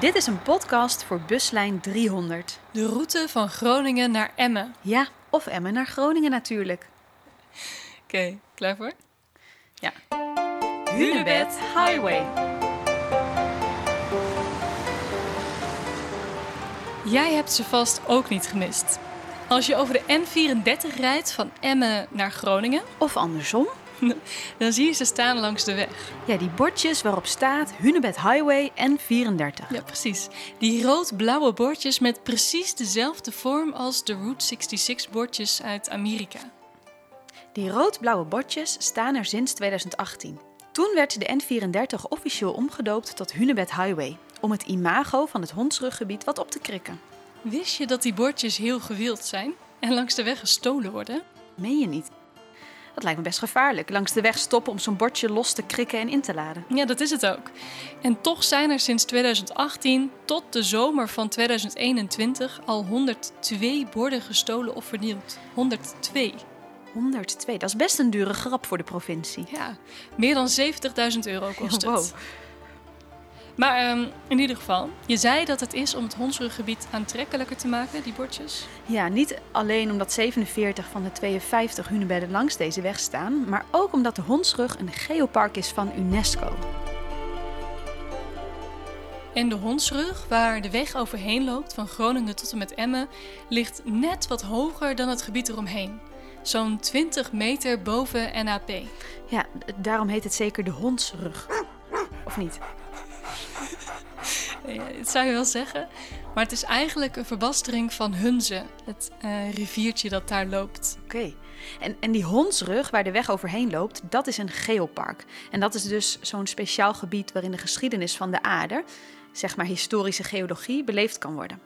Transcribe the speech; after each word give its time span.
Dit 0.00 0.14
is 0.14 0.26
een 0.26 0.42
podcast 0.42 1.04
voor 1.04 1.20
buslijn 1.20 1.80
300. 1.80 2.58
De 2.70 2.86
route 2.86 3.26
van 3.28 3.48
Groningen 3.48 4.10
naar 4.10 4.32
Emmen. 4.36 4.74
Ja, 4.80 5.06
of 5.30 5.46
Emmen 5.46 5.72
naar 5.72 5.86
Groningen 5.86 6.30
natuurlijk. 6.30 6.86
Oké, 8.04 8.38
klaar 8.54 8.76
voor? 8.76 8.92
Ja. 9.74 9.92
Hunebed 10.90 11.58
Highway. 11.74 12.26
Jij 17.04 17.32
hebt 17.34 17.52
ze 17.52 17.64
vast 17.64 18.00
ook 18.06 18.28
niet 18.28 18.46
gemist. 18.46 18.98
Als 19.48 19.66
je 19.66 19.76
over 19.76 19.94
de 19.94 20.02
N34 20.20 20.96
rijdt 20.96 21.32
van 21.32 21.50
Emmen 21.60 22.06
naar 22.10 22.30
Groningen, 22.30 22.82
Of 22.98 23.16
andersom. 23.16 23.66
dan 24.58 24.72
zie 24.72 24.86
je 24.86 24.92
ze 24.92 25.04
staan 25.04 25.38
langs 25.38 25.64
de 25.64 25.74
weg. 25.74 26.12
Ja, 26.26 26.36
die 26.36 26.48
bordjes 26.48 27.02
waarop 27.02 27.26
staat 27.26 27.72
Hunebed 27.74 28.20
Highway 28.20 28.70
N34. 28.70 29.68
Ja, 29.70 29.82
precies. 29.84 30.28
Die 30.58 30.82
rood-blauwe 30.82 31.52
bordjes 31.52 31.98
met 31.98 32.22
precies 32.22 32.74
dezelfde 32.74 33.32
vorm 33.32 33.72
als 33.72 34.04
de 34.04 34.14
Route 34.14 34.44
66 34.44 35.10
bordjes 35.10 35.62
uit 35.62 35.90
Amerika. 35.90 36.38
Die 37.52 37.70
rood-blauwe 37.70 38.24
bordjes 38.24 38.76
staan 38.78 39.14
er 39.14 39.24
sinds 39.24 39.52
2018. 39.52 40.38
Toen 40.72 40.90
werd 40.94 41.20
de 41.20 41.40
N34 41.42 42.08
officieel 42.08 42.52
omgedoopt 42.52 43.16
tot 43.16 43.32
Hunebed 43.32 43.74
Highway. 43.74 44.16
Om 44.40 44.50
het 44.50 44.62
imago 44.62 45.26
van 45.26 45.40
het 45.40 45.50
hondsruggebied 45.50 46.24
wat 46.24 46.38
op 46.38 46.50
te 46.50 46.58
krikken. 46.58 47.00
Wist 47.42 47.76
je 47.76 47.86
dat 47.86 48.02
die 48.02 48.14
bordjes 48.14 48.56
heel 48.56 48.80
gewild 48.80 49.24
zijn 49.24 49.52
en 49.80 49.94
langs 49.94 50.14
de 50.14 50.22
weg 50.22 50.38
gestolen 50.38 50.92
worden? 50.92 51.22
Meen 51.54 51.78
je 51.78 51.86
niet? 51.86 52.10
Dat 52.94 53.02
lijkt 53.02 53.18
me 53.18 53.24
best 53.24 53.38
gevaarlijk. 53.38 53.90
Langs 53.90 54.12
de 54.12 54.20
weg 54.20 54.38
stoppen 54.38 54.72
om 54.72 54.78
zo'n 54.78 54.96
bordje 54.96 55.28
los 55.28 55.52
te 55.52 55.62
krikken 55.62 56.00
en 56.00 56.08
in 56.08 56.20
te 56.20 56.34
laden. 56.34 56.64
Ja, 56.68 56.84
dat 56.84 57.00
is 57.00 57.10
het 57.10 57.26
ook. 57.26 57.50
En 58.02 58.20
toch 58.20 58.44
zijn 58.44 58.70
er 58.70 58.80
sinds 58.80 59.04
2018 59.04 60.10
tot 60.24 60.42
de 60.50 60.62
zomer 60.62 61.08
van 61.08 61.28
2021 61.28 62.60
al 62.64 62.84
102 62.84 63.86
borden 63.92 64.20
gestolen 64.20 64.74
of 64.74 64.84
vernield. 64.84 65.38
102. 65.54 66.34
102, 66.92 67.58
dat 67.58 67.68
is 67.68 67.76
best 67.76 67.98
een 67.98 68.10
dure 68.10 68.34
grap 68.34 68.66
voor 68.66 68.78
de 68.78 68.84
provincie. 68.84 69.44
Ja, 69.52 69.76
meer 70.16 70.34
dan 70.34 70.48
70.000 70.60 71.18
euro 71.24 71.52
kost 71.56 71.72
het. 71.72 71.84
Wow. 71.84 72.04
Maar 73.54 73.76
ehm, 73.76 74.04
in 74.28 74.38
ieder 74.38 74.56
geval, 74.56 74.90
je 75.06 75.16
zei 75.16 75.44
dat 75.44 75.60
het 75.60 75.72
is 75.72 75.94
om 75.94 76.02
het 76.02 76.14
hondsruggebied 76.14 76.86
aantrekkelijker 76.90 77.56
te 77.56 77.68
maken, 77.68 78.02
die 78.02 78.12
bordjes. 78.12 78.66
Ja, 78.86 79.08
niet 79.08 79.38
alleen 79.52 79.90
omdat 79.90 80.12
47 80.12 80.88
van 80.88 81.02
de 81.02 81.12
52 81.12 81.88
hunebedden 81.88 82.30
langs 82.30 82.56
deze 82.56 82.80
weg 82.80 82.98
staan, 82.98 83.48
maar 83.48 83.64
ook 83.70 83.92
omdat 83.92 84.16
de 84.16 84.22
Hondsrug 84.22 84.78
een 84.78 84.92
geopark 84.92 85.56
is 85.56 85.68
van 85.68 85.92
UNESCO. 85.98 86.56
En 89.34 89.48
de 89.48 89.54
hondsrug, 89.54 90.26
waar 90.28 90.60
de 90.60 90.70
weg 90.70 90.96
overheen 90.96 91.44
loopt 91.44 91.74
van 91.74 91.86
Groningen 91.86 92.36
tot 92.36 92.52
en 92.52 92.58
met 92.58 92.74
Emmen, 92.74 93.08
ligt 93.48 93.80
net 93.84 94.26
wat 94.26 94.42
hoger 94.42 94.94
dan 94.94 95.08
het 95.08 95.22
gebied 95.22 95.48
eromheen. 95.48 96.00
Zo'n 96.42 96.78
20 96.78 97.32
meter 97.32 97.82
boven 97.82 98.44
NAP. 98.44 98.70
Ja, 99.28 99.46
daarom 99.76 100.08
heet 100.08 100.24
het 100.24 100.34
zeker 100.34 100.64
de 100.64 100.70
Hondsrug. 100.70 101.46
Of 102.24 102.36
niet? 102.36 102.58
Dat 104.98 105.10
zou 105.10 105.26
je 105.26 105.32
wel 105.32 105.44
zeggen. 105.44 105.88
Maar 106.34 106.44
het 106.44 106.52
is 106.52 106.62
eigenlijk 106.62 107.16
een 107.16 107.24
verbastering 107.24 107.92
van 107.92 108.14
Hunze, 108.14 108.62
het 108.84 109.10
eh, 109.20 109.52
riviertje 109.52 110.08
dat 110.08 110.28
daar 110.28 110.46
loopt. 110.46 110.98
Oké. 111.04 111.34
En, 111.80 111.96
en 112.00 112.12
die 112.12 112.24
Hondsrug, 112.24 112.90
waar 112.90 113.04
de 113.04 113.10
weg 113.10 113.30
overheen 113.30 113.70
loopt, 113.70 114.02
dat 114.08 114.26
is 114.26 114.38
een 114.38 114.48
geopark. 114.48 115.24
En 115.50 115.60
dat 115.60 115.74
is 115.74 115.82
dus 115.82 116.18
zo'n 116.20 116.46
speciaal 116.46 116.94
gebied 116.94 117.32
waarin 117.32 117.50
de 117.50 117.58
geschiedenis 117.58 118.16
van 118.16 118.30
de 118.30 118.42
aarde, 118.42 118.84
zeg 119.32 119.56
maar 119.56 119.66
historische 119.66 120.24
geologie, 120.24 120.84
beleefd 120.84 121.18
kan 121.18 121.34
worden. 121.34 121.58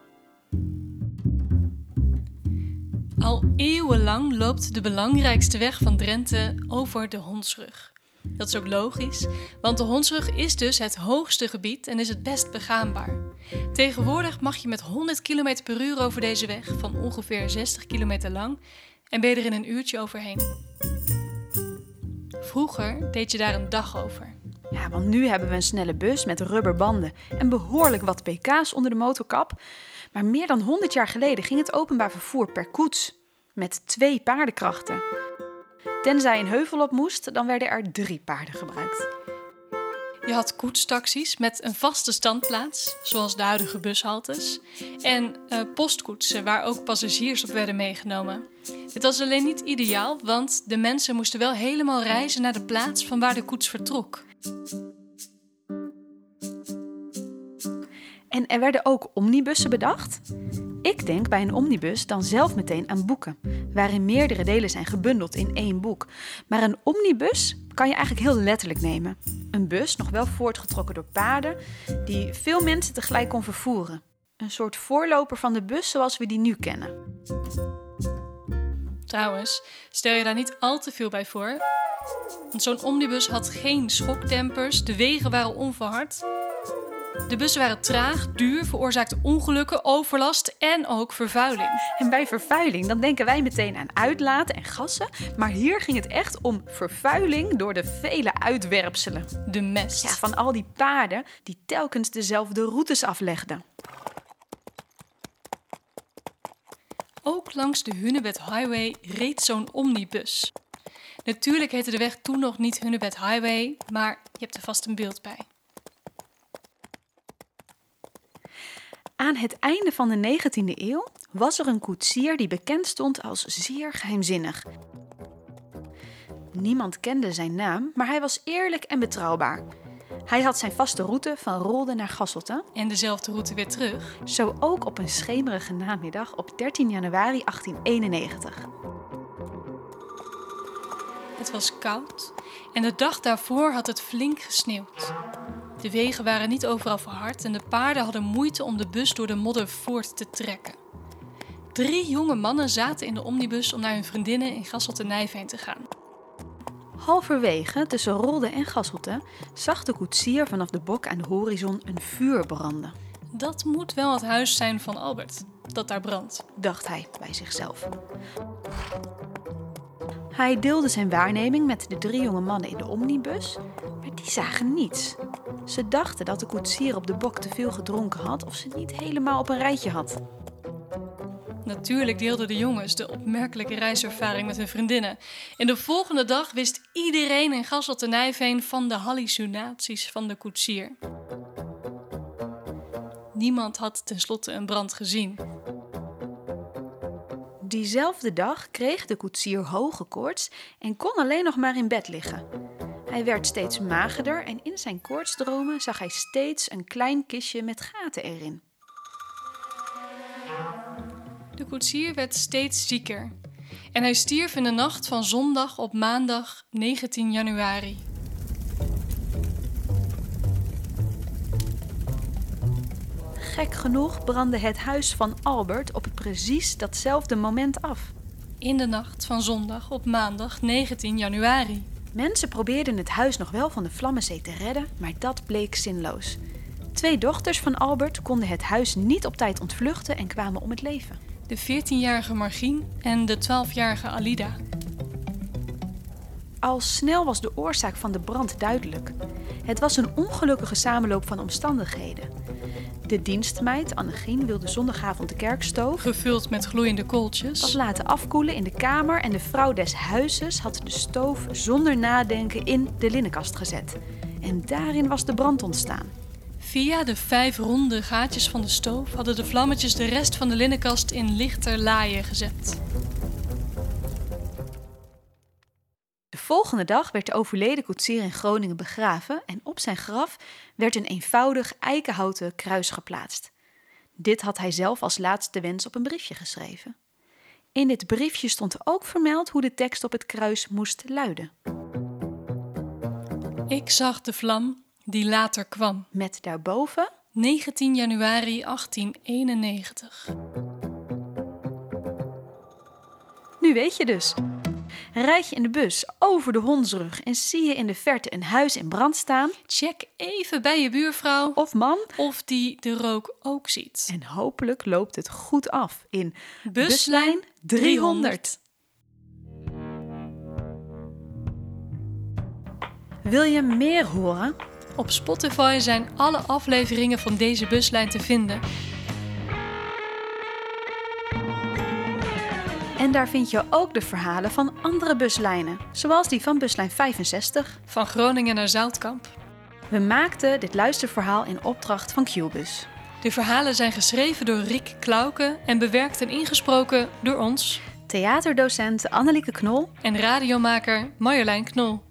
Al 3.18 3.52
eeuwenlang 3.56 4.36
loopt 4.36 4.74
de 4.74 4.80
belangrijkste 4.80 5.58
weg 5.58 5.78
van 5.78 5.96
Drenthe 5.96 6.54
over 6.68 7.08
de 7.08 7.16
Hondsrug. 7.16 7.92
Dat 8.36 8.48
is 8.48 8.56
ook 8.56 8.66
logisch, 8.66 9.26
want 9.60 9.78
de 9.78 9.84
Hondsrug 9.84 10.30
is 10.30 10.56
dus 10.56 10.78
het 10.78 10.94
hoogste 10.94 11.48
gebied 11.48 11.86
en 11.86 11.98
is 11.98 12.08
het 12.08 12.22
best 12.22 12.50
begaanbaar. 12.50 13.28
Tegenwoordig 13.72 14.40
mag 14.40 14.56
je 14.56 14.68
met 14.68 14.80
100 14.80 15.22
km 15.22 15.56
per 15.64 15.80
uur 15.80 16.00
over 16.00 16.20
deze 16.20 16.46
weg 16.46 16.70
van 16.78 16.96
ongeveer 16.96 17.50
60 17.50 17.86
kilometer 17.86 18.30
lang 18.30 18.58
en 19.08 19.20
ben 19.20 19.30
je 19.30 19.36
er 19.36 19.44
in 19.44 19.52
een 19.52 19.70
uurtje 19.70 20.00
overheen. 20.00 20.40
Vroeger 22.40 23.12
deed 23.12 23.32
je 23.32 23.38
daar 23.38 23.54
een 23.54 23.68
dag 23.68 24.04
over. 24.04 24.36
Ja, 24.70 24.88
want 24.88 25.06
nu 25.06 25.26
hebben 25.26 25.48
we 25.48 25.54
een 25.54 25.62
snelle 25.62 25.94
bus 25.94 26.24
met 26.24 26.40
rubberbanden 26.40 27.12
en 27.38 27.48
behoorlijk 27.48 28.02
wat 28.02 28.22
pk's 28.22 28.72
onder 28.72 28.90
de 28.90 28.96
motorkap. 28.96 29.52
Maar 30.12 30.24
meer 30.24 30.46
dan 30.46 30.60
100 30.60 30.92
jaar 30.92 31.08
geleden 31.08 31.44
ging 31.44 31.60
het 31.60 31.72
openbaar 31.72 32.10
vervoer 32.10 32.52
per 32.52 32.70
koets. 32.70 33.18
Met 33.52 33.86
twee 33.86 34.20
paardenkrachten. 34.20 35.02
Tenzij 36.02 36.40
een 36.40 36.46
heuvel 36.46 36.80
op 36.80 36.90
moest, 36.90 37.34
dan 37.34 37.46
werden 37.46 37.68
er 37.68 37.92
drie 37.92 38.20
paarden 38.24 38.54
gebruikt. 38.54 39.06
Je 40.26 40.32
had 40.34 40.56
koetstaxis 40.56 41.36
met 41.36 41.64
een 41.64 41.74
vaste 41.74 42.12
standplaats, 42.12 42.96
zoals 43.02 43.36
de 43.36 43.42
huidige 43.42 43.78
bushaltes, 43.78 44.60
en 45.00 45.36
eh, 45.48 45.60
postkoetsen 45.74 46.44
waar 46.44 46.64
ook 46.64 46.84
passagiers 46.84 47.44
op 47.44 47.50
werden 47.50 47.76
meegenomen. 47.76 48.46
Dit 48.92 49.02
was 49.02 49.20
alleen 49.20 49.44
niet 49.44 49.60
ideaal, 49.60 50.18
want 50.24 50.62
de 50.66 50.76
mensen 50.76 51.16
moesten 51.16 51.38
wel 51.38 51.52
helemaal 51.52 52.02
reizen 52.02 52.42
naar 52.42 52.52
de 52.52 52.64
plaats 52.64 53.06
van 53.06 53.20
waar 53.20 53.34
de 53.34 53.42
koets 53.42 53.68
vertrok. 53.68 54.24
En 58.28 58.46
er 58.46 58.60
werden 58.60 58.84
ook 58.84 59.10
omnibussen 59.14 59.70
bedacht. 59.70 60.20
Ik 60.82 61.06
denk 61.06 61.28
bij 61.28 61.42
een 61.42 61.54
omnibus 61.54 62.06
dan 62.06 62.22
zelf 62.22 62.54
meteen 62.54 62.88
aan 62.88 63.06
boeken, 63.06 63.38
waarin 63.78 64.04
meerdere 64.04 64.44
delen 64.44 64.70
zijn 64.70 64.86
gebundeld 64.86 65.34
in 65.34 65.54
één 65.54 65.80
boek. 65.80 66.06
Maar 66.46 66.62
een 66.62 66.76
omnibus 66.82 67.56
kan 67.74 67.88
je 67.88 67.94
eigenlijk 67.94 68.26
heel 68.26 68.36
letterlijk 68.36 68.80
nemen. 68.80 69.16
Een 69.50 69.68
bus, 69.68 69.96
nog 69.96 70.10
wel 70.10 70.26
voortgetrokken 70.26 70.94
door 70.94 71.04
paarden, 71.12 71.56
die 72.04 72.34
veel 72.34 72.60
mensen 72.60 72.94
tegelijk 72.94 73.28
kon 73.28 73.42
vervoeren. 73.42 74.02
Een 74.36 74.50
soort 74.50 74.76
voorloper 74.76 75.36
van 75.36 75.52
de 75.52 75.62
bus 75.62 75.90
zoals 75.90 76.16
we 76.16 76.26
die 76.26 76.38
nu 76.38 76.54
kennen. 76.54 76.90
Trouwens, 79.06 79.62
stel 79.90 80.14
je 80.14 80.24
daar 80.24 80.34
niet 80.34 80.56
al 80.60 80.78
te 80.78 80.90
veel 80.90 81.08
bij 81.08 81.26
voor. 81.26 81.56
Want 82.50 82.62
zo'n 82.62 82.82
omnibus 82.82 83.28
had 83.28 83.48
geen 83.48 83.90
schokdempers, 83.90 84.84
de 84.84 84.96
wegen 84.96 85.30
waren 85.30 85.54
onverhard. 85.54 86.22
De 87.28 87.36
bussen 87.36 87.60
waren 87.60 87.80
traag, 87.80 88.32
duur, 88.32 88.64
veroorzaakten 88.64 89.18
ongelukken, 89.22 89.84
overlast 89.84 90.54
en 90.58 90.86
ook 90.86 91.12
vervuiling. 91.12 91.68
En 91.98 92.10
bij 92.10 92.26
vervuiling, 92.26 92.86
dan 92.86 93.00
denken 93.00 93.24
wij 93.24 93.42
meteen 93.42 93.76
aan 93.76 93.96
uitlaten 93.96 94.54
en 94.54 94.64
gassen. 94.64 95.08
Maar 95.36 95.48
hier 95.48 95.80
ging 95.80 95.96
het 95.96 96.06
echt 96.06 96.40
om 96.40 96.62
vervuiling 96.66 97.56
door 97.56 97.74
de 97.74 97.84
vele 97.84 98.34
uitwerpselen. 98.34 99.24
De 99.46 99.60
mest. 99.60 100.02
Ja, 100.02 100.08
van 100.08 100.34
al 100.34 100.52
die 100.52 100.66
paarden 100.76 101.24
die 101.42 101.62
telkens 101.66 102.10
dezelfde 102.10 102.64
routes 102.64 103.04
aflegden. 103.04 103.64
Ook 107.22 107.54
langs 107.54 107.82
de 107.82 107.94
Hunebed 107.94 108.42
Highway 108.42 108.94
reed 109.02 109.40
zo'n 109.40 109.72
omnibus. 109.72 110.52
Natuurlijk 111.24 111.70
heette 111.70 111.90
de 111.90 111.98
weg 111.98 112.16
toen 112.22 112.38
nog 112.38 112.58
niet 112.58 112.78
Hunebed 112.78 113.18
Highway, 113.18 113.76
maar 113.92 114.20
je 114.32 114.38
hebt 114.38 114.54
er 114.56 114.62
vast 114.62 114.86
een 114.86 114.94
beeld 114.94 115.22
bij. 115.22 115.38
Aan 119.28 119.36
het 119.36 119.58
einde 119.58 119.92
van 119.92 120.08
de 120.08 120.38
19e 120.38 120.74
eeuw 120.74 121.06
was 121.30 121.58
er 121.58 121.66
een 121.66 121.78
koetsier 121.78 122.36
die 122.36 122.48
bekend 122.48 122.86
stond 122.86 123.22
als 123.22 123.44
zeer 123.44 123.92
geheimzinnig. 123.92 124.64
Niemand 126.52 127.00
kende 127.00 127.32
zijn 127.32 127.54
naam, 127.54 127.90
maar 127.94 128.06
hij 128.06 128.20
was 128.20 128.40
eerlijk 128.44 128.84
en 128.84 128.98
betrouwbaar. 128.98 129.62
Hij 130.24 130.42
had 130.42 130.58
zijn 130.58 130.72
vaste 130.72 131.02
route 131.02 131.34
van 131.36 131.60
Rolde 131.62 131.94
naar 131.94 132.08
Gasselte, 132.08 132.64
En 132.74 132.88
dezelfde 132.88 133.32
route 133.32 133.54
weer 133.54 133.68
terug. 133.68 134.18
zo 134.24 134.54
ook 134.60 134.84
op 134.84 134.98
een 134.98 135.08
schemerige 135.08 135.72
namiddag 135.72 136.36
op 136.36 136.58
13 136.58 136.90
januari 136.90 137.42
1891. 137.44 138.66
Het 141.36 141.50
was 141.50 141.78
koud 141.78 142.32
en 142.72 142.82
de 142.82 142.92
dag 142.96 143.20
daarvoor 143.20 143.72
had 143.72 143.86
het 143.86 144.00
flink 144.00 144.40
gesneeuwd. 144.40 145.12
De 145.80 145.90
wegen 145.90 146.24
waren 146.24 146.48
niet 146.48 146.66
overal 146.66 146.98
verhard 146.98 147.44
en 147.44 147.52
de 147.52 147.60
paarden 147.68 148.02
hadden 148.02 148.22
moeite 148.22 148.64
om 148.64 148.76
de 148.76 148.86
bus 148.86 149.14
door 149.14 149.26
de 149.26 149.34
modder 149.34 149.68
voort 149.68 150.16
te 150.16 150.30
trekken. 150.30 150.74
Drie 151.72 152.08
jonge 152.08 152.34
mannen 152.34 152.68
zaten 152.68 153.06
in 153.06 153.14
de 153.14 153.24
omnibus 153.24 153.72
om 153.72 153.80
naar 153.80 153.94
hun 153.94 154.04
vriendinnen 154.04 154.54
in 154.54 154.64
Gasselte-Nijveen 154.64 155.46
te 155.46 155.56
gaan. 155.56 155.86
Halverwege, 156.96 157.86
tussen 157.86 158.12
Rolde 158.12 158.46
en 158.46 158.64
Gasselte, 158.64 159.20
zag 159.54 159.82
de 159.82 159.92
koetsier 159.92 160.46
vanaf 160.46 160.70
de 160.70 160.80
bok 160.80 161.06
aan 161.06 161.18
de 161.18 161.28
horizon 161.28 161.82
een 161.84 162.00
vuur 162.00 162.46
branden. 162.46 162.92
Dat 163.30 163.64
moet 163.64 163.94
wel 163.94 164.12
het 164.12 164.22
huis 164.22 164.56
zijn 164.56 164.80
van 164.80 164.96
Albert, 164.96 165.44
dat 165.62 165.88
daar 165.88 166.00
brandt. 166.00 166.44
dacht 166.56 166.88
hij 166.88 167.06
bij 167.20 167.34
zichzelf. 167.34 167.88
Hij 170.30 170.58
deelde 170.58 170.88
zijn 170.88 171.10
waarneming 171.10 171.66
met 171.66 171.84
de 171.88 171.98
drie 171.98 172.22
jonge 172.22 172.40
mannen 172.40 172.70
in 172.70 172.76
de 172.76 172.88
omnibus, 172.88 173.56
die 174.28 174.44
zagen 174.44 174.74
niets. 174.74 175.14
Ze 175.66 175.88
dachten 175.88 176.24
dat 176.24 176.40
de 176.40 176.46
koetsier 176.46 176.96
op 176.96 177.06
de 177.06 177.16
bok 177.16 177.38
te 177.38 177.48
veel 177.48 177.70
gedronken 177.70 178.20
had 178.20 178.44
of 178.44 178.54
ze 178.54 178.68
niet 178.76 178.96
helemaal 178.96 179.40
op 179.40 179.48
een 179.48 179.58
rijtje 179.58 179.90
had. 179.90 180.20
Natuurlijk 181.64 182.18
deelden 182.18 182.48
de 182.48 182.56
jongens 182.56 182.94
de 182.94 183.10
opmerkelijke 183.10 183.74
reiservaring 183.74 184.46
met 184.46 184.56
hun 184.56 184.68
vriendinnen. 184.68 185.18
En 185.56 185.66
de 185.66 185.76
volgende 185.76 186.24
dag 186.24 186.52
wist 186.52 186.80
iedereen 186.92 187.52
in 187.52 187.64
Gasselt 187.64 188.02
en 188.02 188.10
Nijveen 188.10 188.62
van 188.62 188.88
de 188.88 188.94
hallucinaties 188.94 190.10
van 190.10 190.28
de 190.28 190.36
koetsier. 190.36 190.96
Niemand 193.34 193.76
had 193.76 194.06
tenslotte 194.06 194.52
een 194.52 194.66
brand 194.66 194.92
gezien. 194.92 195.38
Diezelfde 197.60 198.32
dag 198.32 198.70
kreeg 198.70 199.06
de 199.06 199.16
koetsier 199.16 199.60
hoge 199.64 200.04
koorts 200.04 200.50
en 200.78 200.96
kon 200.96 201.14
alleen 201.14 201.44
nog 201.44 201.56
maar 201.56 201.76
in 201.76 201.88
bed 201.88 202.08
liggen. 202.08 202.67
Hij 203.10 203.24
werd 203.24 203.46
steeds 203.46 203.78
magerder 203.78 204.44
en 204.44 204.60
in 204.62 204.78
zijn 204.78 205.00
koortsdromen 205.00 205.80
zag 205.80 205.98
hij 205.98 206.08
steeds 206.08 206.70
een 206.70 206.84
klein 206.84 207.26
kistje 207.26 207.62
met 207.62 207.80
gaten 207.80 208.22
erin. 208.22 208.62
De 211.54 211.64
koetsier 211.64 212.14
werd 212.14 212.34
steeds 212.34 212.86
zieker 212.86 213.32
en 213.92 214.02
hij 214.02 214.14
stierf 214.14 214.56
in 214.56 214.62
de 214.62 214.70
nacht 214.70 215.08
van 215.08 215.24
zondag 215.24 215.78
op 215.78 215.92
maandag 215.92 216.62
19 216.70 217.32
januari. 217.32 217.96
Gek 223.34 223.74
genoeg 223.74 224.24
brandde 224.24 224.58
het 224.58 224.78
huis 224.78 225.14
van 225.14 225.36
Albert 225.42 225.92
op 225.92 226.06
precies 226.14 226.76
datzelfde 226.76 227.36
moment 227.36 227.82
af. 227.82 228.12
In 228.58 228.76
de 228.76 228.86
nacht 228.86 229.26
van 229.26 229.42
zondag 229.42 229.90
op 229.90 230.04
maandag 230.04 230.62
19 230.62 231.18
januari. 231.18 231.97
Mensen 232.12 232.48
probeerden 232.48 232.96
het 232.96 233.08
huis 233.08 233.36
nog 233.36 233.50
wel 233.50 233.70
van 233.70 233.82
de 233.82 233.90
Vlammenzee 233.90 234.40
te 234.40 234.52
redden, 234.52 234.86
maar 234.98 235.12
dat 235.18 235.42
bleek 235.46 235.74
zinloos. 235.74 236.38
Twee 236.92 237.18
dochters 237.18 237.60
van 237.60 237.74
Albert 237.74 238.22
konden 238.22 238.48
het 238.48 238.62
huis 238.62 238.94
niet 238.94 239.26
op 239.26 239.36
tijd 239.36 239.60
ontvluchten 239.60 240.16
en 240.16 240.26
kwamen 240.26 240.60
om 240.60 240.70
het 240.70 240.82
leven. 240.82 241.18
De 241.46 241.58
14-jarige 241.58 242.34
Margien 242.34 242.88
en 243.00 243.26
de 243.26 243.36
12-jarige 243.36 244.08
Alida. 244.08 244.56
Al 246.58 246.80
snel 246.80 247.24
was 247.24 247.40
de 247.40 247.56
oorzaak 247.56 247.96
van 247.96 248.12
de 248.12 248.20
brand 248.20 248.60
duidelijk. 248.60 249.12
Het 249.64 249.80
was 249.80 249.96
een 249.96 250.16
ongelukkige 250.16 250.74
samenloop 250.74 251.26
van 251.26 251.38
omstandigheden. 251.38 252.28
De 253.08 253.22
dienstmeid 253.22 253.94
Annegien 253.94 254.46
wilde 254.46 254.68
zondagavond 254.68 255.28
de 255.28 255.34
kerkstoof 255.34 256.00
Gevuld 256.00 256.50
met 256.50 256.64
gloeiende 256.64 257.04
kooltjes. 257.04 257.60
was 257.60 257.72
laten 257.72 258.04
afkoelen 258.04 258.54
in 258.54 258.64
de 258.64 258.70
kamer 258.70 259.20
en 259.20 259.32
de 259.32 259.38
vrouw 259.38 259.72
des 259.72 259.94
huizes 259.94 260.58
had 260.58 260.80
de 260.84 260.90
stoof 260.90 261.46
zonder 261.50 261.96
nadenken 261.96 262.64
in 262.64 262.88
de 262.98 263.10
linnenkast 263.10 263.56
gezet. 263.56 263.96
En 264.40 264.62
daarin 264.66 265.08
was 265.08 265.24
de 265.24 265.34
brand 265.34 265.62
ontstaan. 265.62 266.06
Via 266.58 267.04
de 267.04 267.16
vijf 267.16 267.56
ronde 267.56 268.02
gaatjes 268.02 268.48
van 268.48 268.60
de 268.60 268.68
stoof 268.68 269.14
hadden 269.14 269.36
de 269.36 269.44
vlammetjes 269.44 269.94
de 269.94 270.04
rest 270.04 270.36
van 270.36 270.48
de 270.48 270.56
linnenkast 270.56 271.10
in 271.10 271.36
lichter 271.36 271.78
laaien 271.78 272.24
gezet. 272.24 272.80
Volgende 276.48 276.84
dag 276.84 277.10
werd 277.10 277.26
de 277.26 277.32
overleden 277.32 277.84
koetsier 277.84 278.22
in 278.22 278.32
Groningen 278.32 278.76
begraven 278.76 279.42
en 279.46 279.60
op 279.62 279.80
zijn 279.80 279.96
graf 279.96 280.36
werd 280.74 280.96
een 280.96 281.04
eenvoudig 281.04 281.74
eikenhouten 281.78 282.54
kruis 282.54 282.90
geplaatst. 282.90 283.52
Dit 284.14 284.40
had 284.40 284.58
hij 284.58 284.70
zelf 284.70 285.02
als 285.02 285.18
laatste 285.18 285.60
wens 285.60 285.86
op 285.86 285.94
een 285.94 286.02
briefje 286.02 286.34
geschreven. 286.34 286.96
In 287.72 287.88
dit 287.88 288.06
briefje 288.06 288.48
stond 288.48 288.76
ook 288.84 289.04
vermeld 289.04 289.48
hoe 289.48 289.60
de 289.60 289.74
tekst 289.74 290.04
op 290.04 290.12
het 290.12 290.26
kruis 290.26 290.68
moest 290.68 291.04
luiden. 291.08 291.50
Ik 293.66 293.90
zag 293.90 294.20
de 294.20 294.32
vlam 294.32 294.84
die 295.04 295.28
later 295.28 295.64
kwam. 295.64 296.06
Met 296.10 296.38
daarboven 296.40 297.10
19 297.32 297.94
januari 297.94 298.60
1891. 298.60 300.28
Nu 303.60 303.74
weet 303.74 303.96
je 303.96 304.04
dus. 304.04 304.34
Rijd 305.20 305.48
je 305.48 305.56
in 305.56 305.62
de 305.62 305.70
bus 305.70 306.04
over 306.18 306.52
de 306.52 306.58
hondsrug 306.58 307.20
en 307.20 307.34
zie 307.34 307.66
je 307.66 307.74
in 307.74 307.86
de 307.86 307.94
verte 307.94 308.32
een 308.34 308.42
huis 308.42 308.76
in 308.76 308.88
brand 308.88 309.16
staan, 309.16 309.50
Check 309.66 310.04
even 310.16 310.62
bij 310.62 310.82
je 310.82 310.90
buurvrouw 310.90 311.52
of 311.54 311.74
man, 311.74 311.98
of 312.16 312.42
die 312.42 312.80
de 312.80 312.96
rook 312.96 313.34
ook 313.42 313.68
ziet. 313.68 314.08
en 314.12 314.22
hopelijk 314.24 314.84
loopt 314.84 315.16
het 315.16 315.28
goed 315.28 315.70
af 315.70 316.06
in 316.10 316.34
Buslijn 316.72 317.44
300. 317.60 318.58
Wil 323.22 323.42
je 323.42 323.62
meer 323.62 324.06
horen? 324.06 324.56
Op 324.96 325.10
Spotify 325.10 325.78
zijn 325.80 326.08
alle 326.16 326.38
afleveringen 326.38 327.18
van 327.18 327.36
deze 327.36 327.66
buslijn 327.66 328.08
te 328.08 328.20
vinden. 328.20 328.60
En 332.98 333.12
daar 333.12 333.28
vind 333.28 333.50
je 333.50 333.64
ook 333.70 333.94
de 333.94 334.00
verhalen 334.00 334.50
van 334.50 334.72
andere 334.82 335.16
buslijnen, 335.16 335.78
zoals 335.92 336.28
die 336.28 336.42
van 336.42 336.58
buslijn 336.58 336.90
65. 336.90 337.80
Van 337.84 338.06
Groningen 338.06 338.54
naar 338.54 338.68
Zoutkamp. 338.68 339.28
We 339.88 339.98
maakten 339.98 340.60
dit 340.60 340.74
luisterverhaal 340.74 341.44
in 341.44 341.64
opdracht 341.64 342.12
van 342.12 342.24
Qbus. 342.24 342.86
De 343.22 343.30
verhalen 343.30 343.74
zijn 343.74 343.92
geschreven 343.92 344.46
door 344.46 344.60
Rick 344.60 344.96
Klauke 345.00 345.58
en 345.66 345.78
bewerkt 345.78 346.20
en 346.20 346.28
ingesproken 346.28 347.08
door 347.22 347.36
ons 347.36 347.80
Theaterdocent 348.06 349.10
Annelieke 349.10 349.52
Knol 349.52 349.88
en 350.02 350.18
radiomaker 350.20 351.10
Marjolein 351.18 351.64
Knol. 351.64 352.07